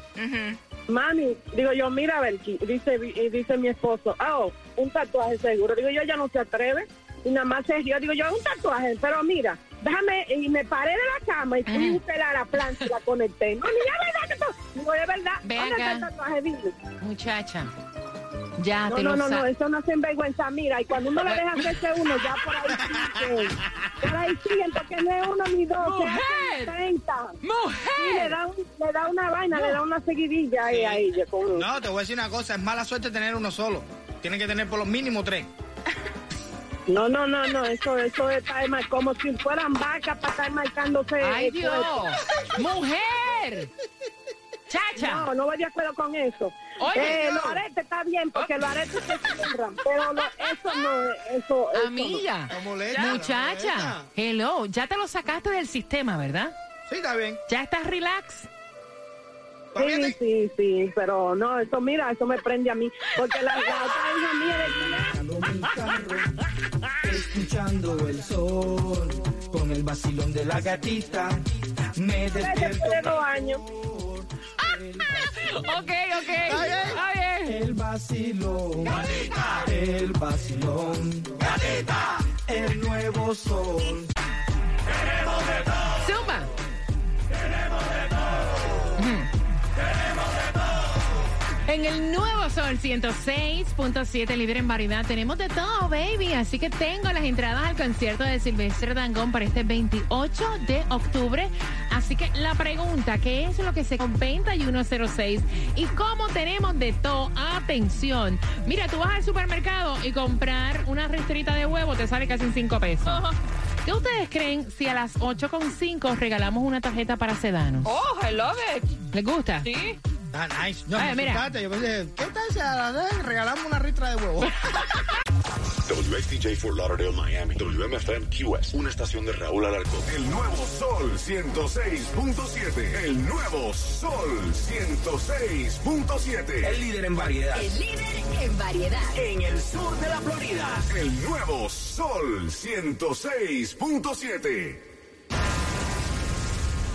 Mami, 0.88 1.36
digo 1.54 1.74
yo, 1.74 1.90
mira, 1.90 2.22
Belki, 2.22 2.58
dice, 2.60 2.98
dice 2.98 3.58
mi 3.58 3.68
esposo, 3.68 4.16
oh, 4.20 4.52
un 4.78 4.90
tatuaje 4.90 5.38
seguro. 5.38 5.76
Digo 5.76 5.90
yo, 5.90 6.02
ella 6.02 6.16
no 6.16 6.28
se 6.30 6.40
atreve. 6.40 6.88
Y 7.26 7.30
nada 7.32 7.46
más 7.46 7.66
se 7.66 7.78
rió. 7.80 8.00
Digo 8.00 8.14
yo, 8.14 8.26
un 8.34 8.42
tatuaje, 8.44 8.96
pero 9.02 9.22
mira, 9.24 9.58
déjame, 9.82 10.26
y 10.30 10.48
me 10.48 10.64
paré 10.64 10.92
de 10.92 10.98
la 10.98 11.34
cama 11.34 11.60
y 11.60 11.64
fui 11.64 11.74
a 11.74 11.88
instalar 11.88 12.34
la 12.36 12.46
plancha 12.46 12.86
y 12.86 12.90
la 12.90 13.00
conecté. 13.02 13.56
Mami, 13.56 13.74
ya 13.86 14.28
verdad 14.28 14.38
que. 14.38 14.80
Digo, 14.80 14.94
es 14.94 15.08
verdad. 15.08 15.34
Ve 15.44 15.56
¿Dónde 15.56 15.76
está 15.76 15.92
el 15.92 16.00
tatuaje? 16.00 16.42
Dime. 16.42 16.60
Muchacha, 17.02 17.66
ya 18.62 18.90
No, 18.90 18.96
te 18.96 19.04
no, 19.04 19.10
lo 19.12 19.16
no, 19.18 19.30
no, 19.30 19.46
eso 19.46 19.68
no 19.68 19.80
es 19.80 19.86
sinvergüenza. 19.86 20.50
Mira, 20.52 20.82
y 20.82 20.86
cuando 20.86 21.10
uno 21.10 21.24
le 21.24 21.32
deja 21.32 21.52
hacerse 21.52 21.90
uno, 21.98 22.16
ya 22.24 22.36
por 22.46 22.56
ahí 22.56 22.78
siguen. 23.20 23.58
Por 24.02 24.16
ahí 24.16 24.38
siguen, 24.48 24.72
porque 24.72 24.96
no 24.98 25.12
es 25.12 25.28
uno 25.28 25.44
ni 25.46 25.66
dos, 25.66 26.04
se 26.58 26.66
¡Mujer! 26.66 26.70
hacen 26.70 27.02
30. 27.04 27.32
Sí, 27.42 28.14
le 28.14 28.30
da, 28.30 28.48
un- 28.48 28.56
le 28.86 28.92
da 28.92 29.08
una 29.08 29.30
vaina, 29.32 29.60
le 29.60 29.72
da 29.72 29.82
una 29.82 30.00
seguidilla 30.02 30.66
ahí 30.66 30.84
a 30.86 30.96
ella. 30.98 31.26
Con, 31.30 31.60
No, 31.60 31.82
te 31.82 31.88
voy 31.90 31.98
a 31.98 32.00
decir 32.02 32.16
una 32.18 32.30
cosa, 32.30 32.56
es 32.56 32.62
mala 32.62 32.84
suerte 32.86 33.12
tener 33.12 33.36
uno 33.36 33.52
solo. 33.52 33.84
Tienes 34.22 34.40
que 34.40 34.48
tener 34.48 34.68
por 34.68 34.80
lo 34.80 34.86
mínimo 34.86 35.24
tres. 35.24 35.46
No, 36.88 37.10
no, 37.10 37.28
no, 37.28 37.46
no, 37.48 37.66
eso, 37.66 37.98
eso 37.98 38.30
está 38.30 38.66
mal, 38.68 38.88
como 38.88 39.14
si 39.16 39.34
fueran 39.34 39.74
vacas 39.74 40.18
para 40.20 40.32
estar 40.32 40.52
marcándose. 40.52 41.22
¡Ay, 41.22 41.48
el 41.48 41.54
Dios! 41.54 41.86
¡Mujer! 42.60 43.70
¡Chacha! 44.68 45.12
No, 45.26 45.34
no 45.34 45.46
voy 45.46 45.58
de 45.58 45.66
acuerdo 45.66 45.94
con 45.94 46.14
eso. 46.16 46.52
Oye, 46.80 47.28
eh, 47.28 47.30
no. 47.30 47.36
los 47.36 47.46
aretes 47.46 47.78
está 47.84 48.04
bien, 48.04 48.30
porque 48.32 48.58
los 48.58 48.70
aretes 48.70 49.04
se 49.04 49.18
cierran, 49.18 49.76
pero 49.84 50.14
lo- 50.14 50.22
eso 50.22 50.76
no, 50.76 51.12
eso, 51.38 51.72
eso 51.72 51.88
Amiga, 51.88 52.48
No 52.54 52.62
molesta, 52.62 53.02
muchacha, 53.02 53.76
molesta. 53.76 54.04
hello, 54.16 54.66
ya 54.68 54.88
te 54.88 54.98
lo 54.98 55.08
sacaste 55.08 55.50
del 55.52 55.68
sistema, 55.68 56.18
¿verdad? 56.18 56.52
Sí, 56.90 56.96
está 56.96 57.16
bien. 57.16 57.38
Ya 57.50 57.64
estás 57.64 57.86
relax. 57.86 58.48
Sí, 59.78 60.14
sí, 60.18 60.52
sí, 60.58 60.92
pero 60.96 61.36
no, 61.36 61.60
eso 61.60 61.80
mira, 61.80 62.10
eso 62.12 62.26
me 62.26 62.38
prende 62.40 62.72
a 62.72 62.76
mí, 62.76 62.92
porque 63.16 63.42
la, 63.44 63.56
la 63.56 63.62
otra 63.62 64.02
hija 64.18 64.34
mía 64.44 64.58
de 67.04 67.16
escuchando 67.16 68.08
el 68.08 68.24
sol, 68.24 69.08
con 69.52 69.72
el 69.72 69.84
vacilón 69.84 70.34
de 70.34 70.46
la 70.46 70.60
gatita, 70.62 71.30
me 71.98 72.30
después 72.30 72.44
despierto. 72.46 72.90
de 72.90 73.02
dos 73.02 73.24
años. 73.24 73.62
Ok, 75.58 75.92
ok. 76.18 76.30
Está 76.30 77.14
bien. 77.14 77.64
El 77.64 77.74
vacilón, 77.74 78.86
el 79.68 80.12
vacilón, 80.14 81.24
el 82.48 82.82
nuevo 82.82 83.34
sol. 83.34 84.08
En 91.68 91.84
el 91.84 92.14
nuevo 92.14 92.50
Sol 92.50 92.80
106.7, 92.80 94.38
líder 94.38 94.56
en 94.56 94.70
variedad, 94.70 95.06
tenemos 95.06 95.38
de 95.38 95.50
todo, 95.50 95.90
baby. 95.90 96.32
Así 96.32 96.60
que 96.60 96.70
tengo 96.70 97.12
las 97.12 97.26
entradas 97.26 97.66
al 97.66 97.76
concierto 97.76 98.24
de 98.24 98.40
Silvestre 98.40 98.94
Dangón 98.94 99.34
para 99.34 99.44
este 99.44 99.64
28 99.64 100.44
de 100.66 100.82
octubre. 100.90 101.50
Así 101.92 102.16
que 102.16 102.30
la 102.36 102.56
pregunta, 102.56 103.18
¿qué 103.18 103.48
es 103.48 103.60
lo 103.60 103.74
que 103.74 103.84
se 103.84 103.98
con 103.98 104.14
2106? 104.14 105.42
¿Y 105.76 105.86
cómo 105.88 106.30
tenemos 106.30 106.80
de 106.80 106.94
todo? 106.94 107.32
Atención. 107.36 108.40
Mira, 108.66 108.88
tú 108.88 109.00
vas 109.00 109.16
al 109.16 109.24
supermercado 109.24 109.98
y 110.06 110.14
comprar 110.14 110.86
una 110.88 111.10
ristrita 111.10 111.54
de 111.54 111.66
huevo 111.66 111.98
te 111.98 112.08
sale 112.08 112.30
casi 112.30 112.46
en 112.46 112.54
5 112.54 112.80
pesos. 112.80 113.24
¿Qué 113.84 113.92
ustedes 113.92 114.30
creen 114.30 114.72
si 114.72 114.88
a 114.88 114.94
las 114.94 115.20
8.5 115.20 116.18
regalamos 116.18 116.64
una 116.64 116.80
tarjeta 116.80 117.18
para 117.18 117.36
Sedano? 117.36 117.82
Oh, 117.84 118.26
I 118.26 118.34
love 118.34 118.58
it. 118.78 118.84
¿Les 119.14 119.24
gusta? 119.24 119.62
Sí. 119.64 120.00
Ah, 120.40 120.48
nice. 120.64 120.84
No, 120.88 121.00
Ay, 121.00 121.16
mira. 121.16 121.50
Yo 121.50 121.68
pensé, 121.72 122.08
¿qué 122.16 122.26
tal 122.26 122.44
si 122.52 122.60
a 122.60 122.76
las 122.76 122.94
10 123.12 123.26
regalamos 123.26 123.66
una 123.66 123.80
ristra 123.80 124.12
de 124.12 124.18
huevo? 124.18 124.42
WXTJ 125.90 126.56
for 126.58 126.76
Lauderdale, 126.76 127.12
Miami. 127.14 127.56
WMFM 127.56 128.28
QS. 128.30 128.76
Una 128.76 128.92
estación 128.92 129.26
de 129.26 129.32
Raúl 129.32 129.66
Alarcón. 129.66 130.00
El 130.16 130.30
nuevo 130.30 130.56
Sol 130.58 131.12
106.7. 131.18 133.04
El 133.04 133.26
nuevo 133.26 133.74
Sol 133.74 134.54
106.7. 134.54 136.68
El 136.68 136.80
líder 136.82 137.06
en 137.06 137.16
variedad. 137.16 137.60
El 137.60 137.80
líder 137.80 138.06
en 138.42 138.58
variedad. 138.60 139.02
En 139.18 139.42
el 139.42 139.60
sur 139.60 140.00
de 140.00 140.08
la 140.08 140.22
Florida. 140.22 140.68
El 140.96 141.20
nuevo 141.24 141.68
Sol 141.68 142.48
106.7. 142.52 144.97